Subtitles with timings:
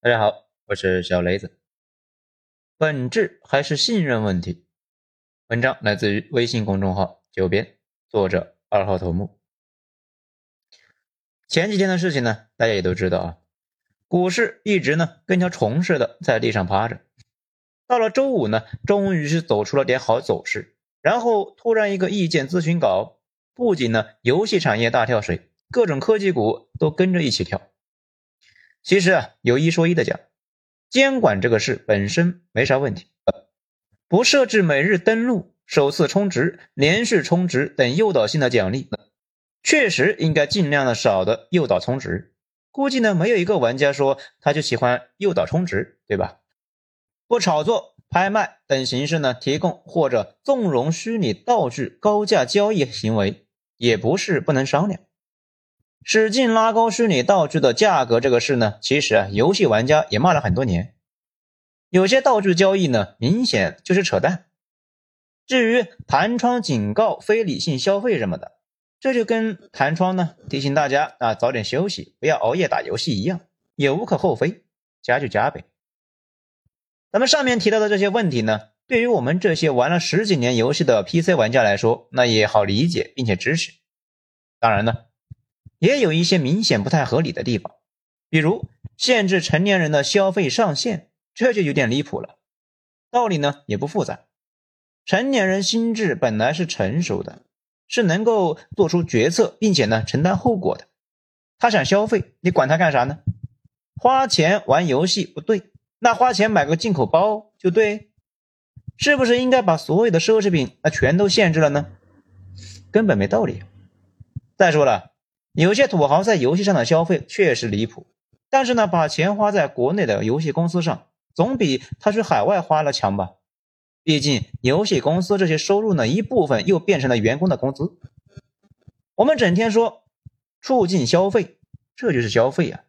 [0.00, 1.58] 大家好，我是小雷子。
[2.76, 4.64] 本质还是信任问题。
[5.48, 9.40] 文章来自于微信公众号“九编”，作者二号头目。
[11.48, 13.38] 前几天的事情呢，大家也都知道啊。
[14.06, 17.00] 股市一直呢跟条虫似的在地上趴着，
[17.88, 20.76] 到了周五呢，终于是走出了点好走势。
[21.02, 23.18] 然后突然一个意见咨询稿，
[23.52, 27.72] 不仅呢游戏产业大跳水，各种科技股都跟着一起跳。
[28.88, 30.18] 其实啊，有一说一的讲，
[30.88, 33.08] 监管这个事本身没啥问题，
[34.08, 38.88] 不设置每日登录、首次充值、连续充值等诱导性的奖励，
[39.62, 42.34] 确实应该尽量的少的诱导充值。
[42.70, 46.40] 估计呢，没有一个玩家说他就喜欢诱导充值，对吧？
[47.26, 53.46] 不炒作、拍卖等形式呢，提供或者纵容虚拟道具高价交易行为，
[53.76, 54.98] 也不是不能商量。
[56.04, 60.94] 使劲拉高虚拟道具的价格这个事呢，其实啊，游戏玩家也骂了很多年。
[61.90, 64.46] 有些道具交易呢，明显就是扯淡。
[65.46, 68.52] 至于弹窗警告非理性消费什么的，
[69.00, 73.40] 这就跟弹窗呢提醒大家啊早点休息，不要熬夜打游戏一样，
[73.74, 74.64] 也无可厚非，
[75.02, 75.64] 加就加呗。
[77.10, 83.72] 咱们上面提到的这些问题呢，对于我们这些玩了十几年游戏的 PC 玩家来说，那也好理解并且支持。
[84.58, 85.07] 当然呢。
[85.78, 87.74] 也有一些明显不太合理的地方，
[88.28, 92.38] 比如限制成年人的消费上限，这就有点离谱了。
[93.10, 94.24] 道理呢也不复杂，
[95.04, 97.42] 成年人心智本来是成熟的，
[97.86, 100.88] 是能够做出决策，并且呢承担后果的。
[101.58, 103.20] 他想消费，你管他干啥呢？
[103.94, 108.10] 花钱玩游戏不对，那花钱买个进口包就对，
[108.96, 111.86] 是不是应该把所有的奢侈品那全都限制了呢？
[112.90, 113.62] 根本没道理。
[114.56, 115.12] 再说了。
[115.64, 118.06] 有些土豪在游戏上的消费确实离谱，
[118.48, 123.30] 但是呢，把钱花在国内的游戏公司上，总比他去海外花了强吧？
[124.04, 127.98] 毕竟游戏公司这些收入呢，一部分又变成了员工的工资。
[129.16, 130.04] 我们整天说
[130.62, 131.58] 促进消费，
[131.96, 132.82] 这就是消费啊！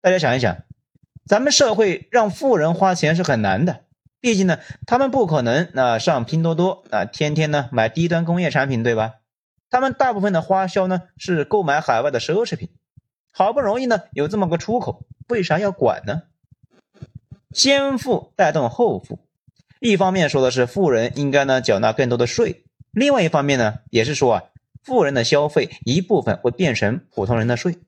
[0.00, 0.64] 大家想一想，
[1.26, 3.84] 咱们社会让富人花钱是很难的，
[4.18, 9.16] 毕竟呢，他们不可能那上拼多多啊，天天呢买低端工业产品，对吧？
[9.72, 12.68] 他们大部分的花销呢是购买海外的奢侈品，
[13.30, 16.24] 好不容易呢有这么个出口，为啥要管呢？
[17.52, 19.18] 先富带动后富，
[19.80, 24.42] 一方面说的是富人应该呢缴纳更多的税，另外一方面呢也是说啊
[24.84, 27.78] 富人的消费一部分会变成普通人的税。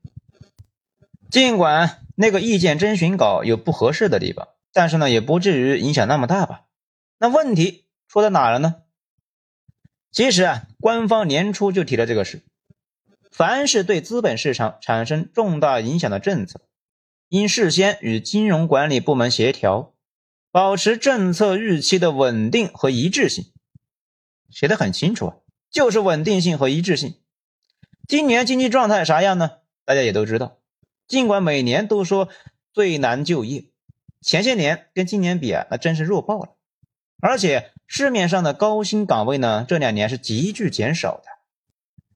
[1.29, 6.63] 尽管那个意见征询稿有不合适的地方，但是呢也不至于影响那么大吧？
[7.19, 8.77] 那问题出在哪了呢？
[10.15, 12.41] 其实啊，官方年初就提了这个事，
[13.29, 16.61] 凡是对资本市场产生重大影响的政策，
[17.27, 19.93] 应事先与金融管理部门协调，
[20.53, 23.51] 保持政策预期的稳定和一致性。
[24.49, 25.35] 写的很清楚啊，
[25.69, 27.15] 就是稳定性和一致性。
[28.07, 29.51] 今年经济状态啥样呢？
[29.83, 30.59] 大家也都知道，
[31.09, 32.29] 尽管每年都说
[32.71, 33.65] 最难就业，
[34.21, 36.54] 前些年跟今年比啊，那真是弱爆了。
[37.27, 41.23] 而且市面上的高薪岗位呢，这两年是急剧减少的。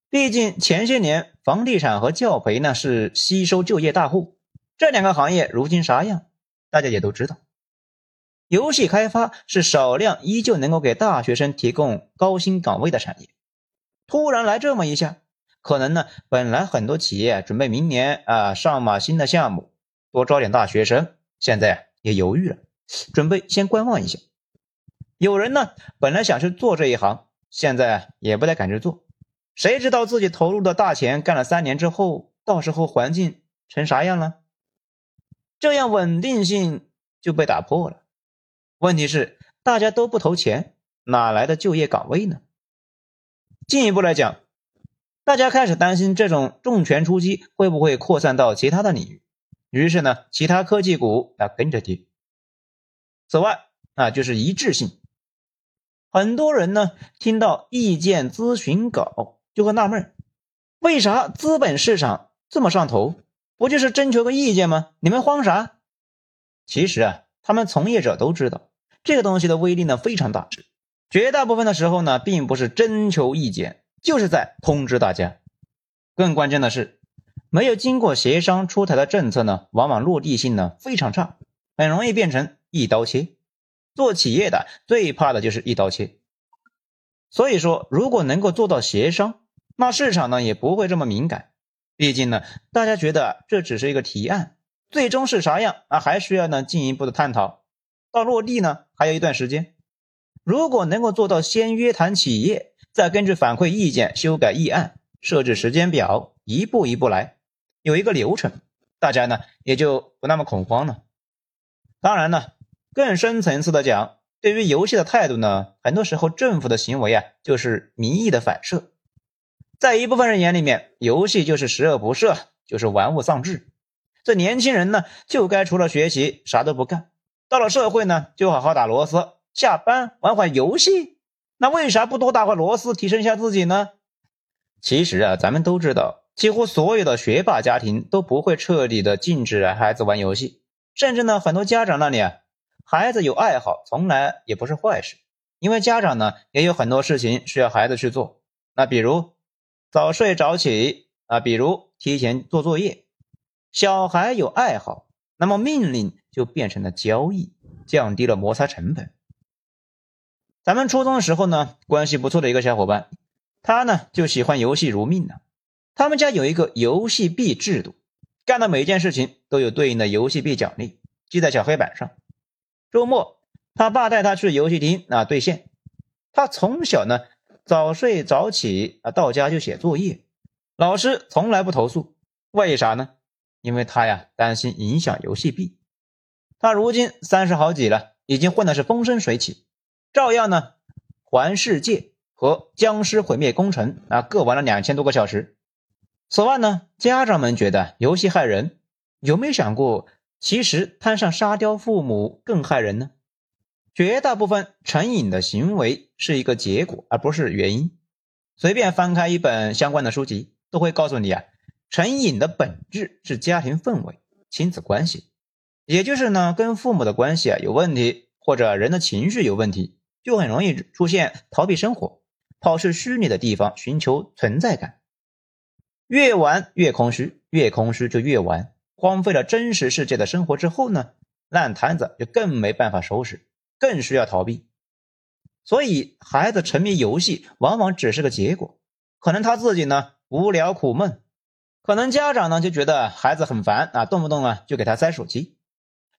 [0.08, 4.38] 毕竟前些年房地产和教培呢是吸收就业大户，
[4.78, 6.28] 这两个行业如今啥样，
[6.70, 7.38] 大家也都知道。
[8.50, 13.30] 游戏开发是少量依旧能够给大学生提供高薪岗位的产业，
[14.06, 15.16] 突然来这么一下，
[15.64, 19.72] 可能呢本来很多企业准备明年啊上马新的项目，
[20.12, 21.08] 多招点大学生，
[21.40, 22.58] 现在也犹豫了，
[23.12, 24.20] 准备先观望一下。
[25.19, 29.03] 有人呢，本来想去做这一行，现在也不太敢去做。
[29.53, 34.35] 谁知道自己投入的大钱干了三年之后，到时候环境成啥样了？
[35.59, 38.03] 这样稳定性就被打破了。
[38.78, 42.40] 问题是，大家都不投钱，哪来的就业岗位呢？
[43.68, 44.40] 进一步来讲，
[45.25, 49.22] 大家开始担心这种重拳出击会不会扩散到其他的领域，
[49.69, 52.05] 于是呢，其他科技股要跟着跌。
[53.28, 53.66] 此外
[53.96, 54.98] 啊，就是一致性。
[56.11, 60.14] 很多人呢听到意见咨询稿就会纳闷
[60.79, 63.16] 为啥资本市场这么上头？
[63.58, 64.90] 不就是征求个意见吗？
[65.02, 65.73] 你们慌啥？
[66.66, 68.70] 其实啊，他们从业者都知道
[69.03, 70.47] 这个东西的威力呢非常大，
[71.09, 75.38] 绝大部分的时候呢，并不是征求意见，就是在通知大家。
[76.16, 77.00] 更关键的是，
[77.50, 81.38] 没有经过协商出台的政策呢，往往落地性呢非常差，
[81.76, 83.35] 很容易变成一刀切。
[83.99, 86.16] 做企业的最怕的就是一刀切，
[87.29, 89.41] 所以说如果能够做到协商，
[89.75, 91.51] 那市场呢也不会这么敏感。
[91.97, 94.55] 毕竟呢，大家觉得这只是一个提案，
[94.90, 95.99] 最终是啥样啊？
[95.99, 97.66] 还需要呢进一步的探讨。
[98.09, 99.75] 到落地呢，还有一段时间。
[100.46, 107.35] 如果能够做到先约谈企业，再根据反馈意见修改议案，设置时间表，一步一步来，
[107.81, 108.61] 有一个流程，
[108.97, 111.03] 大家呢也就不那么恐慌了。
[111.99, 112.53] 当然呢，
[112.94, 118.91] 更深层次的讲，对于游戏的态度呢，很多时候政府的行为啊，就是民意的反射。
[119.80, 123.70] 在一部分人眼里面，游戏就是十恶不赦，就是玩物丧志。
[124.24, 127.12] 这年轻人呢，就该除了学习啥都不干。
[127.47, 131.18] 到了社会呢，就好好打螺丝，下班玩会游戏。
[131.58, 133.90] 那为啥不多打会螺丝，提升一下自己呢？
[134.82, 140.62] 其实啊，咱们都知道，几乎所有的学霸家庭都不会彻底的禁止孩子玩游戏，
[140.94, 142.34] 甚至呢，很多家长那里啊，
[142.91, 145.18] 孩子有爱好从来也不是坏事，
[145.59, 148.41] 因为家长呢也有很多事情需要孩子去做。
[148.74, 149.34] 那比如
[149.91, 153.06] 早睡早起啊，比如提前做作业。
[153.72, 155.06] 小孩有爱好，
[155.38, 157.53] 那么命令就变成了交易，
[157.86, 159.14] 降低了摩擦成本。
[160.64, 163.12] 咱们初中的时候呢，关系不错的一个小伙伴，
[163.62, 165.35] 他呢就喜欢游戏如命呢。
[165.94, 167.94] 他们家有一个游戏币制度，
[168.47, 171.00] 干的每一件事情都有对应的游戏币奖励，
[171.30, 172.09] 记在小黑板上。
[172.91, 173.40] 周末，
[173.76, 175.70] 他爸带他去游戏厅啊兑现。
[176.32, 177.22] 他从小呢
[177.66, 180.22] 早睡早起啊，到家就写作业，
[180.76, 182.16] 老师从来不投诉。
[182.52, 183.12] 为啥呢？
[183.62, 185.78] 因为他呀担心影响游戏币，
[186.58, 189.66] 他如今三十好几了，已经混的是风生水起，
[190.14, 190.74] 照样呢
[191.24, 195.58] 环世界和僵尸毁灭工程啊各玩了两千多个小时。
[196.30, 198.80] 此外呢，家长们觉得游戏害人，
[199.20, 200.08] 有没有想过，
[200.40, 203.12] 其实摊上沙雕父母更害人呢？
[203.94, 207.97] 绝大部分成瘾的行为是一个结果，而不是原因。
[208.56, 211.44] 随便翻开一本相关的书籍，都会告诉你啊。
[211.90, 214.20] 成瘾的本质是家庭氛围、
[214.50, 215.32] 亲子关系，
[215.86, 222.22] 也就是呢，跟父母的关系啊有问题，或者人的情绪有问题，就很容易出现逃避生活，
[222.59, 225.00] 跑去虚拟的地方寻求存在感。
[226.08, 231.11] 越玩越空虚，越空虚就越玩，荒废了真实世界的生活之后呢，
[231.47, 233.47] 烂摊子就更没办法收拾，
[233.79, 234.67] 更需要逃避。
[235.63, 238.78] 所以，孩子沉迷游戏往往只是个结果，
[239.19, 241.22] 可能他自己呢无聊苦闷。
[241.81, 245.57] 可能家长呢就觉得孩子很烦啊，动不动啊就给他塞手机。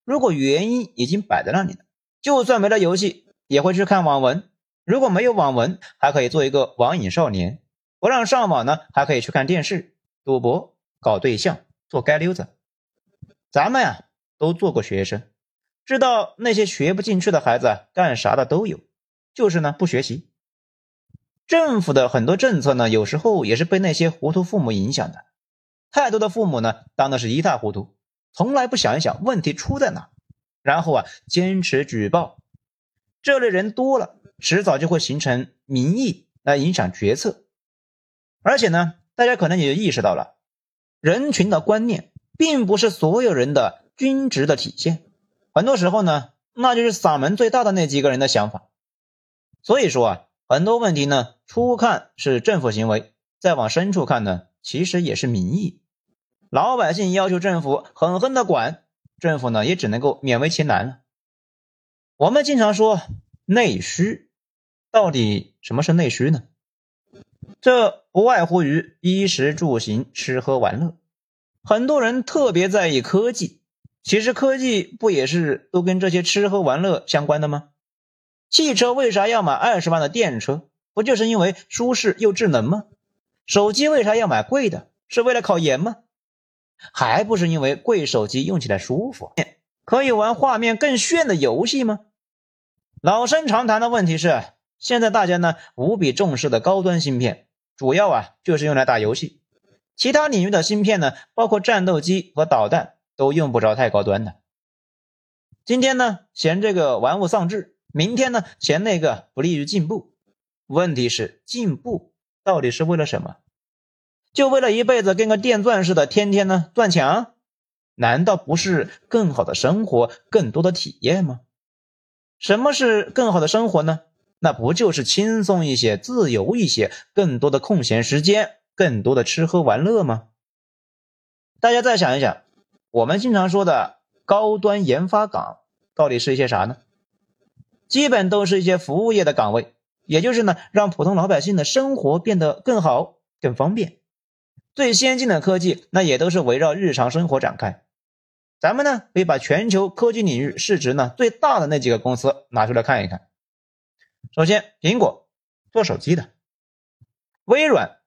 [0.05, 1.85] 如果原因已经摆在那里了，
[2.23, 4.49] 就算没了游戏，也会去看网文。
[4.85, 7.61] 如果没有网文，还可以做一个网瘾少年。
[7.99, 9.95] 不让上网呢，还可以去看电视、
[10.25, 12.47] 赌博、搞对象、做街溜子。
[13.51, 14.05] 咱们呀
[14.39, 15.23] 都做过学生，
[15.85, 18.81] 知道那些学不进去的孩子干啥的都有，
[19.35, 20.31] 就是呢不学习。
[21.47, 25.25] 政府的很多政策呢，有时候也是被那些糊涂父母影响的。
[25.91, 27.97] 太多的父母呢，当的是一塌糊涂，
[28.33, 30.11] 从来不想一想问题出在哪，
[30.63, 32.39] 然后啊，坚持举报。
[33.21, 37.43] 这类人多了，迟早就会形成民意来影响决策。
[38.43, 40.39] 而且呢，大家可能也意识到了，
[41.01, 42.10] 人群的观念
[42.41, 45.05] 并不是所有人的均值的体现，
[45.53, 48.71] 很多时候呢，那就是嗓门最大的那几个人的想法。
[49.61, 54.45] 所以说啊，很多问题呢，初看是政府行为，再往深处看呢。
[54.63, 55.83] 其实也是民意，
[56.49, 58.85] 老百姓要求政府狠狠的管，
[59.19, 61.01] 政府呢也只能够勉为其难了。
[62.17, 63.03] 我们经常说
[63.45, 64.31] 内需，
[64.91, 66.45] 到底什么是内需呢？
[67.61, 70.97] 这不外乎于衣食住行、吃喝玩乐。
[71.63, 73.61] 很多人特别在意科技，
[74.03, 77.69] 其实科技不也是都跟这些吃喝玩乐相关的吗？
[78.49, 80.69] 汽车为啥要买二十万的电车？
[80.93, 82.85] 不就是因为舒适又智能吗？
[83.47, 84.89] 手机为啥要买贵的？
[85.09, 85.99] 是为了考研吗？
[86.93, 89.33] 还不是因为贵手机用起来舒服，
[89.85, 92.01] 可以玩画面更炫的游戏吗？
[93.03, 94.43] 老生常谈的问题是，
[94.79, 99.40] 现在大家呢无比重视的高端芯片，主要啊就是用来打游戏，
[100.01, 104.37] 其他领域的芯片呢，包括战斗机和导弹，都用不着太高端的。
[105.67, 110.15] 今天呢嫌这个玩物丧志，明天呢嫌那个不利于进步。
[110.67, 112.15] 问题是进步。
[112.43, 113.37] 到底是为了什么？
[114.33, 117.35] 就为了一辈子跟个电钻似的，天天呢钻墙？
[117.95, 121.41] 难道不是更好的生活、更多的体验吗？
[122.39, 124.01] 什么是更好的生活呢？
[124.39, 130.29] 那不就是轻松一些、自由一些、更多的空闲时间、更多的吃喝玩乐吗？
[131.61, 132.39] 大家再想一想，
[132.91, 135.59] 我们经常说的高端研发岗
[135.95, 136.79] 到底是一些啥呢？
[137.89, 139.75] 基本都是一些服务业的岗位。
[140.07, 143.99] 也就是呢，让普通老百姓的生活变得更好、更方便。
[144.75, 147.85] 最先进的科技，那也都是围绕日常生活展开。
[148.61, 153.29] 咱们呢可以把全球科技领域市值呢最大的那几个公司拿出来看一看。
[154.35, 155.29] 首先，苹果
[155.71, 156.31] 做手机的，
[157.45, 158.00] 微软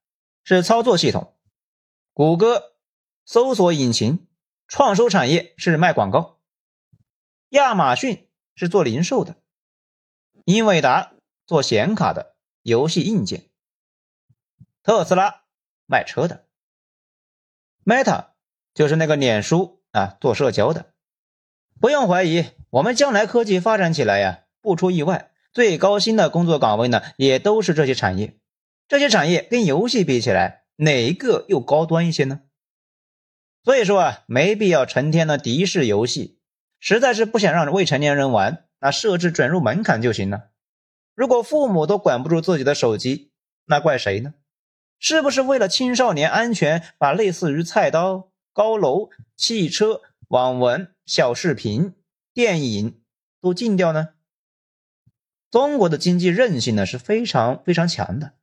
[0.44, 1.36] 是操作系统，
[2.14, 2.74] 谷歌
[3.26, 4.28] 搜索引擎，
[4.68, 6.40] 创收产业是卖广告，
[7.50, 9.38] 亚马逊是做零售的，
[10.46, 11.14] 英伟达
[11.46, 13.50] 做显卡的，游戏硬件，
[14.82, 15.44] 特斯拉
[15.86, 16.48] 卖车的
[17.86, 18.32] ，Meta
[18.74, 19.82] 就是那个脸书。
[19.94, 20.96] 啊，做社交的，
[21.80, 28.40] 不用怀疑，我们将来科技发展起来呀，不出意外，最高薪的工作岗位呢，也都是这些产业。
[28.88, 32.42] 这些产业跟游戏比起来，哪一个又高端一些呢？
[33.64, 36.40] 所以说啊，没必要成天的敌视游戏，
[36.80, 40.50] 实在是不想让未成年人玩，那设置准入门槛就行了。
[41.16, 43.32] 如果父母都管不住自己的手机，
[43.66, 44.34] 那怪谁呢？
[45.00, 48.32] 是不是为了青少年安全，把类似于菜刀？
[48.54, 51.96] 高楼、汽车、网文、小视频、
[52.36, 53.02] 电影
[53.42, 54.10] 都禁掉呢？
[55.50, 58.34] 中国的经济韧性呢是非常非常强的，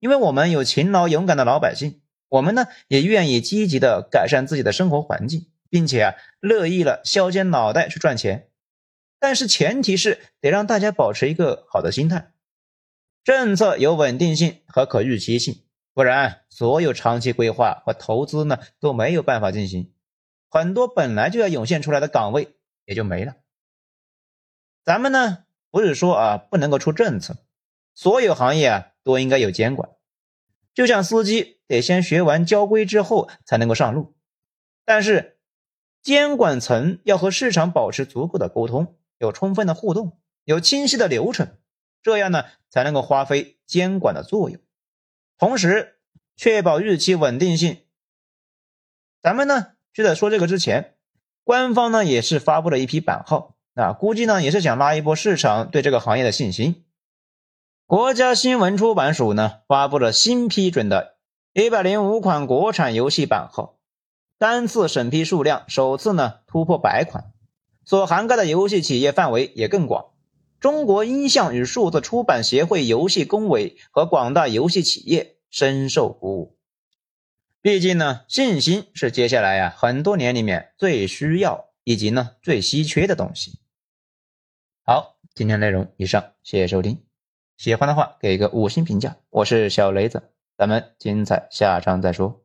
[0.00, 8.48] 因为我们有勤劳勇敢的老百姓，我们呢也愿意积极的改善自己的生活环境，并且啊乐意了削尖脑袋去赚钱。
[9.18, 12.32] 但是前提是得让大家保持一个好的心态，
[13.22, 15.62] 政策有稳定性和可预期性。
[15.92, 19.92] 不然，所有长期规划和投资呢都没有办法进行，
[20.48, 22.54] 很多本来就要涌现出来的岗位
[22.86, 23.34] 也就没了。
[24.82, 27.36] 咱们呢不是说啊不能够出政策，
[27.94, 29.90] 所有行业啊都应该有监管，
[30.74, 34.14] 就像司机得先学完交规之后才能够上路，
[34.84, 35.38] 但是
[36.02, 41.58] 监管层要和市场保持足够的沟通，有充分的互动，有清晰的流程，
[42.02, 44.60] 这样呢才能够发挥监管的作用。
[45.38, 45.98] 同时，
[46.36, 47.78] 确保日期稳定性。
[49.20, 50.94] 咱们呢就在说这个之前，
[51.44, 56.84] 官方呢也是发布了一批版号，啊，估计呢也是想拉一波市场对这个行业的信心。
[57.90, 61.16] 国家新闻出版署呢发布了新批准的
[61.52, 63.80] 一百零五款国产游戏版号，
[64.38, 67.32] 单次审批数量首次呢突破百款，
[67.84, 70.12] 所涵盖的游戏企业范围也更广。
[70.60, 76.56] 中国音像与数字出版协会游戏工委和广大游戏企业深受鼓舞。
[77.60, 83.58] 毕竟呢，信心是接下来呀很多年里面最需要以及呢最稀缺的东西。
[84.84, 87.09] 好，今天内容以上，谢谢收听。
[87.60, 89.18] 喜欢的话给个五星评价。
[89.28, 90.22] 我是小雷子，
[90.56, 92.39] 咱们精彩下章再说。